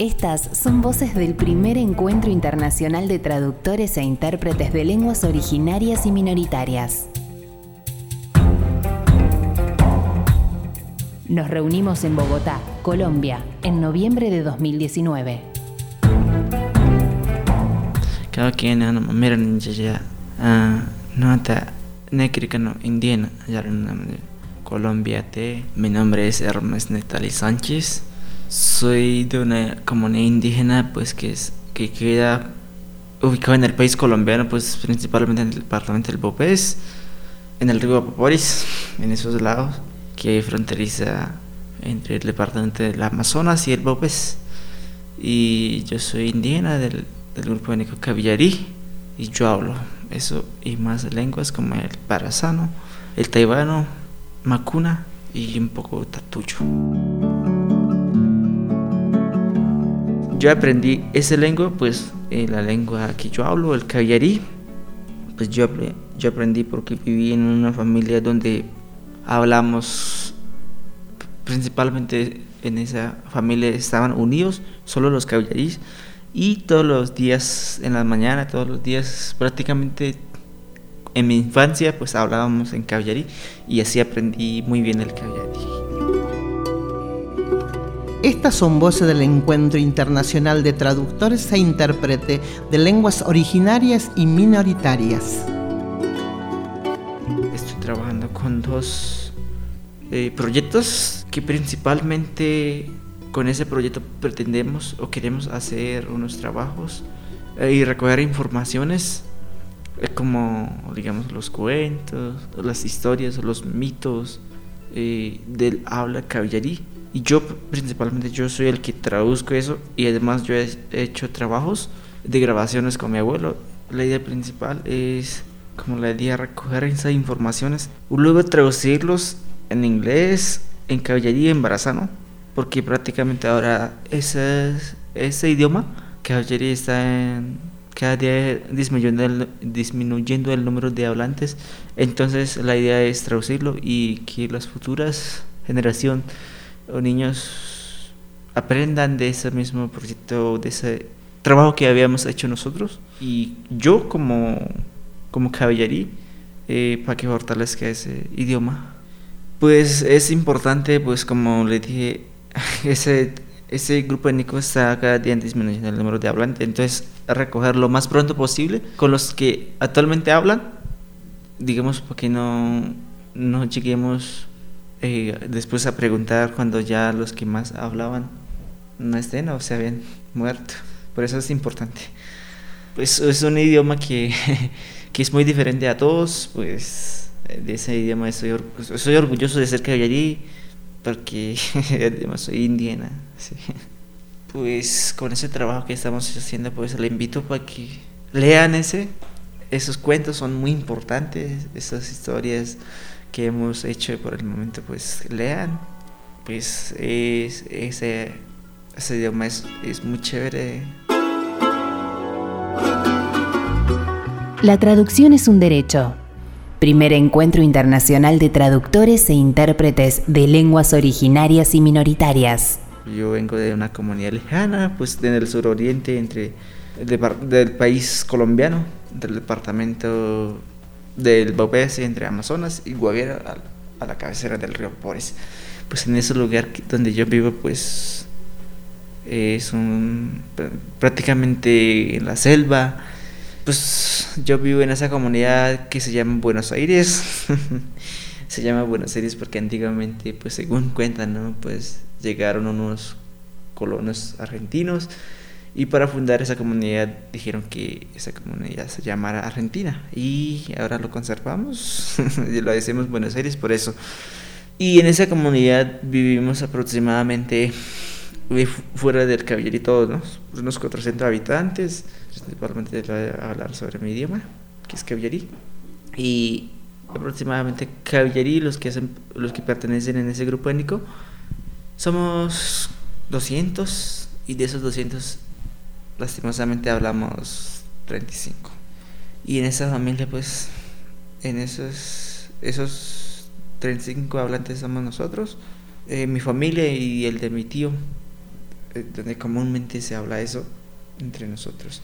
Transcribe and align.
Estas 0.00 0.56
son 0.56 0.80
voces 0.80 1.14
del 1.14 1.34
primer 1.34 1.76
encuentro 1.76 2.30
internacional 2.30 3.06
de 3.06 3.18
traductores 3.18 3.98
e 3.98 4.02
intérpretes 4.02 4.72
de 4.72 4.86
lenguas 4.86 5.24
originarias 5.24 6.06
y 6.06 6.10
minoritarias. 6.10 7.10
Nos 11.28 11.50
reunimos 11.50 12.02
en 12.04 12.16
Bogotá, 12.16 12.60
Colombia, 12.80 13.44
en 13.62 13.82
noviembre 13.82 14.30
de 14.30 14.42
2019. 14.42 15.42
Cada 18.30 18.52
quien 18.52 18.78
no 18.78 19.02
miran 19.02 19.60
ya 19.60 20.00
no 21.14 21.34
está 21.34 21.74
negricano 22.10 22.76
indígena 22.82 23.28
ya 23.46 23.62
Colombia 24.64 25.26
mi 25.76 25.90
nombre 25.90 26.26
es 26.26 26.40
Hermes 26.40 26.90
Netali 26.90 27.28
Sánchez 27.28 28.04
soy 28.50 29.22
de 29.24 29.38
una 29.38 29.76
comunidad 29.84 30.24
indígena 30.24 30.90
pues 30.92 31.14
que 31.14 31.30
es 31.30 31.52
que 31.72 31.88
queda 31.92 32.50
ubicada 33.22 33.54
en 33.54 33.62
el 33.62 33.74
país 33.74 33.96
colombiano 33.96 34.48
pues 34.48 34.76
principalmente 34.76 35.42
en 35.42 35.48
el 35.48 35.54
departamento 35.54 36.10
del 36.10 36.16
Bopés 36.16 36.78
en 37.60 37.70
el 37.70 37.80
río 37.80 37.98
Apaporis 37.98 38.66
en 38.98 39.12
esos 39.12 39.40
lados 39.40 39.76
que 40.16 40.42
fronteriza 40.42 41.30
entre 41.80 42.16
el 42.16 42.22
departamento 42.22 42.82
del 42.82 43.00
Amazonas 43.00 43.68
y 43.68 43.72
el 43.72 43.80
Bopés 43.82 44.38
y 45.16 45.84
yo 45.84 46.00
soy 46.00 46.30
indígena 46.30 46.76
del, 46.76 47.04
del 47.36 47.44
grupo 47.44 47.72
étnico 47.72 47.98
Cavillarí 48.00 48.66
y 49.16 49.28
yo 49.30 49.48
hablo 49.48 49.76
eso 50.10 50.44
y 50.64 50.76
más 50.76 51.14
lenguas 51.14 51.52
como 51.52 51.76
el 51.76 51.96
parasano, 52.08 52.68
el 53.16 53.30
taibano, 53.30 53.86
macuna 54.42 55.06
y 55.32 55.56
un 55.56 55.68
poco 55.68 56.04
tatuyo. 56.04 56.56
Yo 60.40 60.50
aprendí 60.50 61.04
esa 61.12 61.36
lengua, 61.36 61.70
pues 61.70 62.14
la 62.30 62.62
lengua 62.62 63.08
que 63.14 63.28
yo 63.28 63.44
hablo, 63.44 63.74
el 63.74 63.86
caviarí, 63.86 64.40
pues 65.36 65.50
yo, 65.50 65.68
yo 66.18 66.30
aprendí 66.30 66.64
porque 66.64 66.94
viví 66.94 67.34
en 67.34 67.42
una 67.42 67.74
familia 67.74 68.22
donde 68.22 68.64
hablamos, 69.26 70.32
principalmente 71.44 72.40
en 72.62 72.78
esa 72.78 73.18
familia 73.28 73.68
estaban 73.68 74.12
unidos 74.12 74.62
solo 74.86 75.10
los 75.10 75.26
cavillarís 75.26 75.78
y 76.32 76.56
todos 76.62 76.86
los 76.86 77.14
días 77.14 77.78
en 77.82 77.92
la 77.92 78.04
mañana, 78.04 78.46
todos 78.46 78.66
los 78.66 78.82
días 78.82 79.36
prácticamente 79.38 80.14
en 81.12 81.26
mi 81.26 81.36
infancia 81.36 81.98
pues 81.98 82.14
hablábamos 82.14 82.72
en 82.72 82.82
caviarí 82.82 83.26
y 83.68 83.82
así 83.82 84.00
aprendí 84.00 84.62
muy 84.66 84.80
bien 84.80 85.02
el 85.02 85.12
caviarí. 85.12 85.79
Estas 88.22 88.54
son 88.54 88.80
voces 88.80 89.08
del 89.08 89.22
Encuentro 89.22 89.78
Internacional 89.78 90.62
de 90.62 90.74
Traductores 90.74 91.50
e 91.52 91.58
Intérprete 91.58 92.38
de 92.70 92.76
Lenguas 92.76 93.22
Originarias 93.22 94.10
y 94.14 94.26
Minoritarias. 94.26 95.46
Estoy 97.54 97.80
trabajando 97.80 98.28
con 98.28 98.60
dos 98.60 99.32
eh, 100.10 100.30
proyectos 100.36 101.26
que 101.30 101.40
principalmente 101.40 102.90
con 103.32 103.48
ese 103.48 103.64
proyecto 103.64 104.02
pretendemos 104.20 104.96
o 104.98 105.08
queremos 105.08 105.46
hacer 105.46 106.08
unos 106.08 106.36
trabajos 106.36 107.02
eh, 107.58 107.72
y 107.72 107.84
recoger 107.86 108.20
informaciones 108.20 109.24
eh, 109.98 110.08
como 110.12 110.92
digamos 110.94 111.32
los 111.32 111.48
cuentos, 111.48 112.36
las 112.62 112.84
historias, 112.84 113.42
los 113.42 113.64
mitos 113.64 114.40
eh, 114.94 115.40
del 115.46 115.82
habla 115.86 116.22
cavillarí. 116.22 116.80
Y 117.12 117.22
yo 117.22 117.42
principalmente 117.42 118.30
yo 118.30 118.48
soy 118.48 118.66
el 118.66 118.80
que 118.80 118.92
traduzco 118.92 119.54
eso 119.54 119.78
y 119.96 120.06
además 120.06 120.44
yo 120.44 120.54
he 120.54 120.78
hecho 120.92 121.30
trabajos 121.30 121.90
de 122.22 122.38
grabaciones 122.40 122.98
con 122.98 123.10
mi 123.10 123.18
abuelo. 123.18 123.56
La 123.90 124.04
idea 124.04 124.22
principal 124.22 124.82
es 124.84 125.42
como 125.74 125.98
la 125.98 126.12
idea 126.12 126.36
recoger 126.36 126.84
esas 126.84 127.12
informaciones, 127.12 127.90
luego 128.10 128.44
traducirlos 128.44 129.38
en 129.70 129.84
inglés, 129.84 130.62
en 130.88 131.00
cavillarí 131.00 131.46
y 131.46 131.48
en 131.48 131.62
barazano 131.62 132.08
porque 132.54 132.82
prácticamente 132.82 133.48
ahora 133.48 133.94
ese, 134.10 134.74
ese 135.14 135.50
idioma 135.50 135.84
ayer 136.34 136.62
está 136.62 137.02
en, 137.02 137.58
cada 138.00 138.16
día 138.16 138.56
disminuyendo 138.70 139.24
el, 139.24 139.48
disminuyendo 139.60 140.54
el 140.54 140.64
número 140.64 140.90
de 140.90 141.04
hablantes, 141.04 141.58
entonces 141.98 142.56
la 142.56 142.74
idea 142.74 143.02
es 143.02 143.24
traducirlo 143.24 143.76
y 143.78 144.20
que 144.20 144.48
las 144.48 144.66
futuras 144.66 145.44
generaciones 145.66 146.24
o 146.90 147.02
niños 147.02 148.10
aprendan 148.54 149.18
de 149.18 149.28
ese 149.28 149.50
mismo 149.50 149.88
proyecto, 149.88 150.56
de 150.56 150.70
ese 150.70 151.06
trabajo 151.42 151.74
que 151.74 151.88
habíamos 151.88 152.24
hecho 152.24 152.48
nosotros 152.48 153.00
y 153.20 153.52
yo 153.68 154.08
como, 154.08 154.66
como 155.30 155.52
caballerí 155.52 156.08
eh, 156.68 157.02
para 157.04 157.18
que 157.18 157.26
fortalezca 157.26 157.86
ese 157.86 158.28
idioma. 158.34 158.94
Pues 159.58 160.00
es 160.00 160.30
importante, 160.30 161.00
pues 161.00 161.26
como 161.26 161.64
le 161.64 161.80
dije, 161.80 162.22
ese, 162.84 163.34
ese 163.70 164.02
grupo 164.02 164.28
étnico 164.28 164.58
está 164.58 164.98
cada 165.00 165.18
día 165.18 165.36
disminuyendo 165.36 165.88
el 165.88 165.96
número 165.96 166.18
de 166.18 166.28
hablantes, 166.28 166.66
entonces 166.66 167.08
recoger 167.28 167.76
lo 167.76 167.88
más 167.88 168.08
pronto 168.08 168.36
posible 168.36 168.82
con 168.96 169.12
los 169.12 169.32
que 169.32 169.72
actualmente 169.78 170.32
hablan, 170.32 170.62
digamos, 171.58 172.00
porque 172.00 172.28
no, 172.28 172.94
no 173.34 173.64
lleguemos 173.64 174.48
eh, 175.02 175.38
después 175.48 175.86
a 175.86 175.96
preguntar 175.96 176.52
cuando 176.54 176.80
ya 176.80 177.12
los 177.12 177.32
que 177.32 177.46
más 177.46 177.72
hablaban 177.72 178.28
no 178.98 179.16
estén 179.16 179.48
o 179.48 179.60
se 179.60 179.74
habían 179.74 180.02
muerto. 180.34 180.74
Por 181.14 181.24
eso 181.24 181.38
es 181.38 181.50
importante. 181.50 182.00
Pues 182.96 183.20
es 183.20 183.42
un 183.42 183.56
idioma 183.56 183.96
que, 183.96 184.34
que 185.12 185.22
es 185.22 185.32
muy 185.32 185.44
diferente 185.44 185.88
a 185.88 185.96
todos, 185.96 186.50
pues 186.52 187.30
de 187.48 187.74
ese 187.74 187.96
idioma 187.96 188.28
estoy, 188.28 188.60
soy 188.96 189.14
orgulloso 189.14 189.58
de 189.60 189.66
ser 189.66 189.82
que 189.82 189.92
allí 189.92 190.40
porque 191.02 191.56
además 191.90 192.42
soy 192.42 192.64
indígena. 192.64 193.10
Pues 194.52 195.14
con 195.16 195.32
ese 195.32 195.48
trabajo 195.48 195.86
que 195.86 195.92
estamos 195.92 196.36
haciendo, 196.36 196.72
pues 196.72 196.98
le 196.98 197.06
invito 197.06 197.42
para 197.42 197.64
que 197.64 197.88
lean 198.32 198.74
ese. 198.74 199.08
Esos 199.70 199.96
cuentos 199.96 200.36
son 200.36 200.54
muy 200.54 200.72
importantes, 200.72 201.66
esas 201.74 202.10
historias 202.10 202.76
que 203.30 203.46
hemos 203.46 203.84
hecho 203.84 204.18
por 204.18 204.34
el 204.34 204.44
momento, 204.44 204.82
pues 204.82 205.30
lean. 205.30 205.78
Pues 206.44 206.92
es, 206.98 207.64
ese, 207.70 208.32
ese 208.96 209.16
idioma 209.16 209.46
es, 209.46 209.64
es 209.84 210.02
muy 210.02 210.20
chévere. 210.20 210.82
La 214.62 214.78
traducción 214.78 215.32
es 215.32 215.46
un 215.46 215.60
derecho 215.60 216.16
primer 216.80 217.12
encuentro 217.12 217.62
internacional 217.62 218.38
de 218.38 218.48
traductores 218.48 219.28
e 219.28 219.34
intérpretes 219.34 220.22
de 220.26 220.48
lenguas 220.48 220.94
originarias 220.94 221.74
y 221.74 221.80
minoritarias. 221.82 222.80
Yo 223.14 223.32
vengo 223.32 223.56
de 223.56 223.74
una 223.74 223.92
comunidad 223.92 224.32
lejana, 224.32 224.94
pues 224.96 225.18
en 225.22 225.34
el 225.34 225.46
suroriente 225.46 226.18
entre 226.18 226.52
del 227.04 227.72
país 227.72 228.24
colombiano, 228.24 228.84
del 229.12 229.34
departamento 229.34 230.58
del 231.16 231.52
Bopés 231.52 231.98
entre 231.98 232.26
Amazonas 232.26 232.82
y 232.84 232.94
Guaviare 232.94 233.32
a, 233.32 234.06
la 234.06 234.16
cabecera 234.16 234.56
del 234.56 234.72
río 234.72 234.90
Pores. 234.90 235.34
Pues 235.88 236.06
en 236.06 236.16
ese 236.16 236.34
lugar 236.34 236.68
donde 236.88 237.12
yo 237.12 237.26
vivo, 237.26 237.52
pues 237.52 238.26
es 239.28 239.72
un 239.74 240.42
prácticamente 240.98 242.16
en 242.16 242.24
la 242.24 242.36
selva 242.36 243.04
pues 243.64 244.28
yo 244.44 244.58
vivo 244.58 244.80
en 244.80 244.90
esa 244.90 245.10
comunidad 245.10 245.88
que 245.88 246.00
se 246.00 246.12
llama 246.12 246.38
Buenos 246.40 246.72
Aires. 246.72 247.46
se 248.48 248.62
llama 248.62 248.82
Buenos 248.82 249.14
Aires 249.16 249.36
porque 249.36 249.58
antiguamente, 249.58 250.34
pues 250.34 250.54
según 250.54 250.90
cuentan, 250.90 251.34
¿no? 251.34 251.54
Pues 251.60 252.00
llegaron 252.20 252.66
unos 252.66 253.16
colonos 253.74 254.34
argentinos 254.38 255.08
y 255.74 255.86
para 255.86 256.08
fundar 256.08 256.42
esa 256.42 256.56
comunidad 256.56 257.08
dijeron 257.32 257.62
que 257.62 258.08
esa 258.14 258.32
comunidad 258.32 258.88
se 258.88 259.02
llamara 259.02 259.40
Argentina 259.40 260.02
y 260.14 260.64
ahora 260.76 260.98
lo 260.98 261.10
conservamos 261.10 262.16
y 262.52 262.60
lo 262.60 262.72
decimos 262.72 263.08
Buenos 263.08 263.36
Aires 263.36 263.56
por 263.56 263.72
eso. 263.72 263.94
Y 264.78 264.98
en 264.98 265.06
esa 265.06 265.28
comunidad 265.28 266.00
vivimos 266.02 266.62
aproximadamente 266.62 267.72
fuera 268.96 269.26
del 269.26 269.44
caballerito, 269.44 270.06
¿no? 270.06 270.22
unos 270.58 270.78
400 270.78 271.24
habitantes 271.24 272.04
principalmente 272.30 273.02
voy 273.02 273.40
a 273.40 273.50
hablar 273.50 273.74
sobre 273.74 273.98
mi 273.98 274.12
idioma, 274.12 274.42
que 274.88 274.96
es 274.96 275.04
caviarí. 275.04 275.48
Y 276.16 276.70
aproximadamente 277.08 277.88
caviarí, 278.04 278.60
los 278.60 278.78
que, 278.78 278.88
hacen, 278.88 279.10
los 279.34 279.52
que 279.52 279.62
pertenecen 279.62 280.16
en 280.16 280.28
ese 280.28 280.44
grupo 280.44 280.70
étnico, 280.70 281.00
somos 281.96 282.90
200 283.30 284.28
y 284.46 284.54
de 284.54 284.64
esos 284.64 284.82
200 284.82 285.38
lastimosamente 286.18 286.90
hablamos 286.90 287.82
35. 288.06 288.70
Y 289.44 289.58
en 289.58 289.64
esa 289.64 289.90
familia 289.90 290.28
pues 290.28 290.68
en 291.42 291.58
esos, 291.58 292.48
esos 292.60 293.48
35 293.78 294.38
hablantes 294.38 294.80
somos 294.80 295.02
nosotros, 295.02 295.56
eh, 296.08 296.26
mi 296.26 296.40
familia 296.40 296.86
y 296.92 297.26
el 297.26 297.38
de 297.40 297.50
mi 297.50 297.64
tío. 297.64 297.90
eh, 298.94 299.04
donde 299.14 299.38
comúnmente 299.38 300.00
se 300.00 300.16
habla 300.16 300.40
eso 300.40 300.66
entre 301.20 301.46
nosotros. 301.46 302.02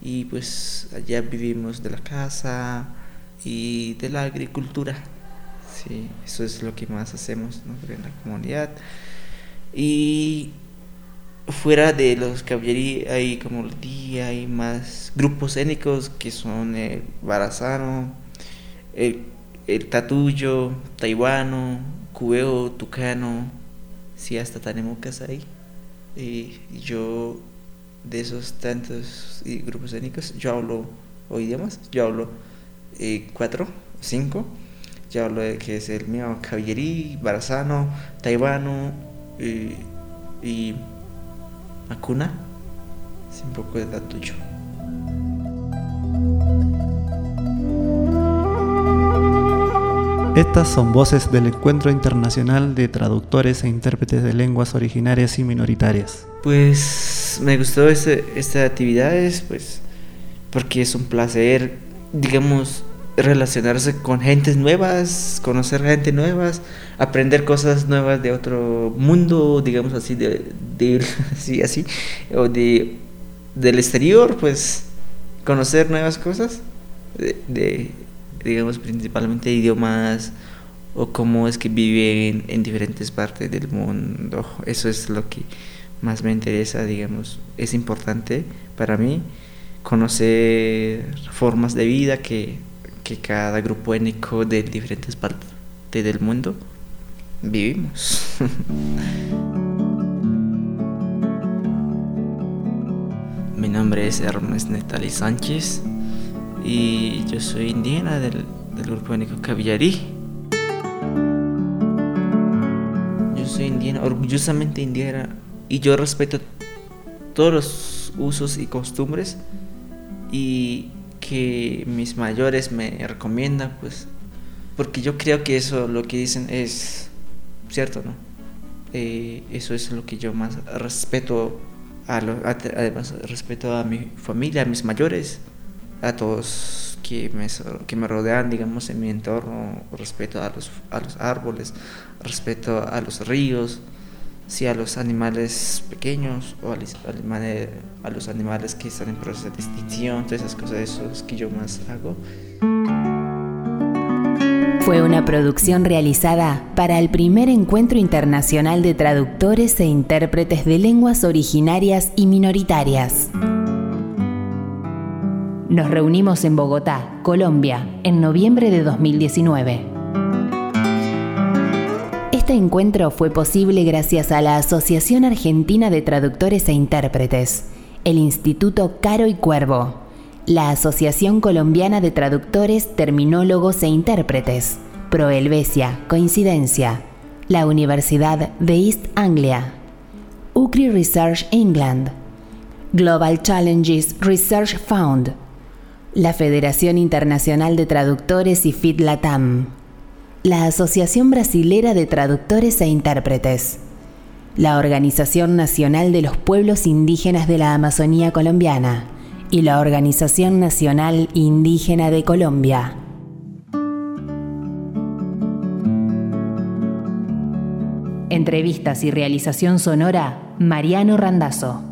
Y 0.00 0.24
pues 0.26 0.88
allá 0.94 1.20
vivimos 1.20 1.82
de 1.82 1.90
la 1.90 1.98
casa 1.98 2.88
y 3.44 3.94
de 3.94 4.08
la 4.10 4.22
agricultura. 4.22 4.96
Sí, 5.74 6.08
eso 6.24 6.44
es 6.44 6.62
lo 6.62 6.74
que 6.74 6.86
más 6.86 7.14
hacemos 7.14 7.62
en 7.88 8.02
la 8.02 8.10
comunidad. 8.22 8.70
Y 9.72 10.50
fuera 11.48 11.92
de 11.92 12.16
los 12.16 12.42
caballerí 12.42 13.06
hay 13.06 13.38
como 13.38 13.64
el 13.64 13.80
día, 13.80 14.28
hay 14.28 14.46
más 14.46 15.12
grupos 15.14 15.56
étnicos 15.56 16.10
que 16.10 16.30
son 16.30 16.76
el 16.76 17.02
barazano, 17.22 18.12
el, 18.94 19.22
el 19.66 19.86
tatuyo, 19.86 20.72
taiwano, 20.96 21.80
cubeo, 22.12 22.70
tucano, 22.72 23.50
sí, 24.16 24.38
hasta 24.38 24.60
tanemucas 24.60 25.20
ahí. 25.22 25.42
Y 26.16 26.58
yo, 26.80 27.38
de 28.04 28.20
esos 28.20 28.54
tantos 28.54 29.42
grupos 29.66 29.92
étnicos, 29.92 30.36
yo 30.38 30.54
hablo 30.54 30.86
o 31.28 31.40
idiomas, 31.40 31.80
yo 31.90 32.06
hablo 32.06 32.28
eh, 32.98 33.28
cuatro, 33.32 33.66
cinco. 34.00 34.44
Yo 35.10 35.24
hablo 35.24 35.40
de 35.40 35.56
que 35.56 35.76
es 35.76 35.88
el 35.88 36.06
mío 36.06 36.36
caballerí, 36.42 37.18
barazano, 37.22 37.88
taiwano 38.20 38.92
eh, 39.38 39.74
y 40.42 40.74
Acuna, 41.88 42.30
es 43.32 43.42
un 43.42 43.52
poco 43.54 43.78
de 43.78 43.86
tuyo. 43.86 44.34
Estas 50.36 50.68
son 50.68 50.92
voces 50.92 51.32
del 51.32 51.46
Encuentro 51.46 51.90
Internacional 51.90 52.74
de 52.74 52.88
Traductores 52.88 53.64
e 53.64 53.68
Intérpretes 53.68 54.22
de 54.22 54.34
Lenguas 54.34 54.74
Originarias 54.74 55.38
y 55.38 55.44
Minoritarias. 55.44 56.26
Pues 56.42 57.17
me 57.40 57.56
gustó 57.56 57.88
este, 57.88 58.24
estas 58.36 58.68
actividades, 58.68 59.42
pues 59.42 59.80
porque 60.50 60.82
es 60.82 60.94
un 60.94 61.04
placer, 61.04 61.74
digamos, 62.12 62.84
relacionarse 63.16 63.96
con 63.96 64.20
gentes 64.20 64.56
nuevas, 64.56 65.40
conocer 65.42 65.82
gente 65.82 66.12
nuevas, 66.12 66.62
aprender 66.98 67.44
cosas 67.44 67.88
nuevas 67.88 68.22
de 68.22 68.32
otro 68.32 68.94
mundo, 68.96 69.60
digamos 69.60 69.92
así, 69.92 70.14
de, 70.14 70.44
de 70.78 71.04
así, 71.64 71.84
o 72.34 72.48
de, 72.48 72.96
del 73.54 73.78
exterior, 73.78 74.36
pues 74.36 74.84
conocer 75.44 75.90
nuevas 75.90 76.18
cosas, 76.18 76.60
de, 77.48 77.90
digamos 78.44 78.78
principalmente 78.78 79.50
idiomas 79.50 80.32
o 80.94 81.12
cómo 81.12 81.48
es 81.48 81.58
que 81.58 81.68
viven 81.68 82.44
en 82.48 82.62
diferentes 82.62 83.10
partes 83.10 83.50
del 83.50 83.68
mundo. 83.68 84.46
Eso 84.64 84.88
es 84.88 85.08
lo 85.08 85.28
que 85.28 85.42
más 86.02 86.22
me 86.22 86.32
interesa, 86.32 86.84
digamos, 86.84 87.38
es 87.56 87.74
importante 87.74 88.44
para 88.76 88.96
mí 88.96 89.22
conocer 89.82 91.14
formas 91.30 91.74
de 91.74 91.86
vida 91.86 92.18
que 92.18 92.58
que 93.08 93.16
cada 93.16 93.60
grupo 93.62 93.94
étnico 93.94 94.44
de 94.44 94.62
diferentes 94.62 95.16
partes 95.16 95.48
del 95.90 96.20
mundo 96.20 96.54
vivimos. 97.40 98.36
Mi 103.56 103.70
nombre 103.70 104.06
es 104.06 104.20
Hermes 104.20 104.66
Netali 104.66 105.08
Sánchez 105.08 105.80
y 106.62 107.24
yo 107.30 107.40
soy 107.40 107.70
indígena 107.70 108.20
del, 108.20 108.44
grupo 108.84 109.14
étnico 109.14 109.40
Cavillarí. 109.40 110.02
Yo 113.36 113.46
soy 113.46 113.64
indígena, 113.64 114.02
orgullosamente 114.02 114.82
indígena, 114.82 115.30
y 115.68 115.80
yo 115.80 115.96
respeto 115.96 116.40
todos 117.34 117.52
los 117.52 118.12
usos 118.18 118.58
y 118.58 118.66
costumbres 118.66 119.36
y 120.32 120.90
que 121.20 121.84
mis 121.86 122.16
mayores 122.16 122.72
me 122.72 123.06
recomiendan, 123.06 123.76
pues, 123.80 124.06
porque 124.76 125.02
yo 125.02 125.18
creo 125.18 125.44
que 125.44 125.56
eso, 125.56 125.88
lo 125.88 126.02
que 126.02 126.16
dicen 126.16 126.48
es 126.50 127.08
cierto, 127.68 128.02
¿no? 128.04 128.14
Eh, 128.92 129.42
eso 129.52 129.74
es 129.74 129.92
lo 129.92 130.06
que 130.06 130.16
yo 130.16 130.32
más 130.32 130.64
respeto, 130.64 131.60
a 132.06 132.16
además 132.16 133.14
respeto 133.22 133.76
a 133.76 133.84
mi 133.84 134.10
familia, 134.16 134.62
a 134.62 134.64
mis 134.64 134.84
mayores, 134.84 135.40
a 136.00 136.16
todos 136.16 136.98
que 137.02 137.30
me, 137.30 137.46
que 137.86 137.96
me 137.96 138.08
rodean, 138.08 138.50
digamos, 138.50 138.88
en 138.88 139.00
mi 139.00 139.10
entorno, 139.10 139.82
respeto 139.96 140.42
a 140.42 140.50
los, 140.54 140.70
a 140.90 141.00
los 141.00 141.16
árboles, 141.18 141.74
respeto 142.22 142.86
a 142.86 143.00
los 143.00 143.26
ríos, 143.26 143.80
sí 144.48 144.66
a 144.66 144.74
los 144.74 144.96
animales 144.96 145.84
pequeños 145.88 146.56
o 146.62 146.72
a, 146.72 148.10
los 148.10 148.28
animales 148.28 148.74
que 148.74 148.88
están 148.88 149.10
en 149.10 149.16
proceso 149.16 149.50
de 149.50 149.56
extinción, 149.56 150.24
todas 150.24 150.40
esas 150.40 150.56
cosas, 150.56 150.78
eso 150.78 151.08
es 151.12 151.22
que 151.22 151.36
yo 151.36 151.50
más 151.50 151.80
hago. 151.88 152.16
Fue 154.80 155.02
una 155.02 155.26
producción 155.26 155.84
realizada 155.84 156.72
para 156.74 156.98
el 156.98 157.10
primer 157.10 157.50
encuentro 157.50 157.98
internacional 157.98 158.82
de 158.82 158.94
traductores 158.94 159.78
e 159.80 159.84
intérpretes 159.84 160.64
de 160.64 160.78
lenguas 160.78 161.24
originarias 161.24 162.12
y 162.16 162.26
minoritarias. 162.26 163.28
Nos 165.68 165.90
reunimos 165.90 166.44
en 166.44 166.56
Bogotá, 166.56 167.20
Colombia, 167.22 167.86
en 168.02 168.22
noviembre 168.22 168.70
de 168.70 168.82
2019. 168.82 169.97
Este 172.48 172.56
encuentro 172.56 173.10
fue 173.10 173.30
posible 173.30 173.84
gracias 173.84 174.32
a 174.32 174.40
la 174.40 174.56
Asociación 174.56 175.26
Argentina 175.26 175.90
de 175.90 176.00
Traductores 176.00 176.66
e 176.70 176.72
Intérpretes, 176.72 177.66
el 178.04 178.16
Instituto 178.16 179.00
Caro 179.02 179.26
y 179.26 179.34
Cuervo, 179.34 179.96
la 180.46 180.70
Asociación 180.70 181.42
Colombiana 181.42 182.00
de 182.00 182.10
Traductores, 182.10 182.96
Terminólogos 182.96 183.82
e 183.82 183.88
Intérpretes, 183.88 184.78
Proelvesia, 185.10 186.00
Coincidencia, 186.08 187.02
la 187.48 187.66
Universidad 187.66 188.48
de 188.58 188.76
East 188.76 189.08
Anglia, 189.14 189.74
UCRI 190.54 190.88
Research 190.88 191.46
England, 191.50 192.12
Global 192.94 193.42
Challenges 193.42 194.16
Research 194.20 194.78
Fund, 194.78 195.34
la 196.14 196.32
Federación 196.32 196.96
Internacional 196.96 197.76
de 197.76 197.84
Traductores 197.84 198.64
y 198.64 198.72
FIT 198.72 199.00
Latam 199.00 199.77
la 200.48 200.64
Asociación 200.64 201.30
Brasilera 201.30 201.92
de 201.92 202.06
Traductores 202.06 202.80
e 202.80 202.86
Intérpretes, 202.86 203.80
la 204.56 204.78
Organización 204.78 205.56
Nacional 205.56 206.10
de 206.10 206.22
los 206.22 206.36
Pueblos 206.38 206.86
Indígenas 206.86 207.46
de 207.46 207.58
la 207.58 207.74
Amazonía 207.74 208.32
Colombiana 208.32 209.04
y 209.50 209.62
la 209.62 209.78
Organización 209.78 210.58
Nacional 210.58 211.28
Indígena 211.34 212.10
de 212.10 212.24
Colombia. 212.24 212.96
Entrevistas 218.30 219.04
y 219.04 219.10
realización 219.10 219.78
sonora, 219.78 220.54
Mariano 220.58 221.18
Randazzo. 221.18 221.87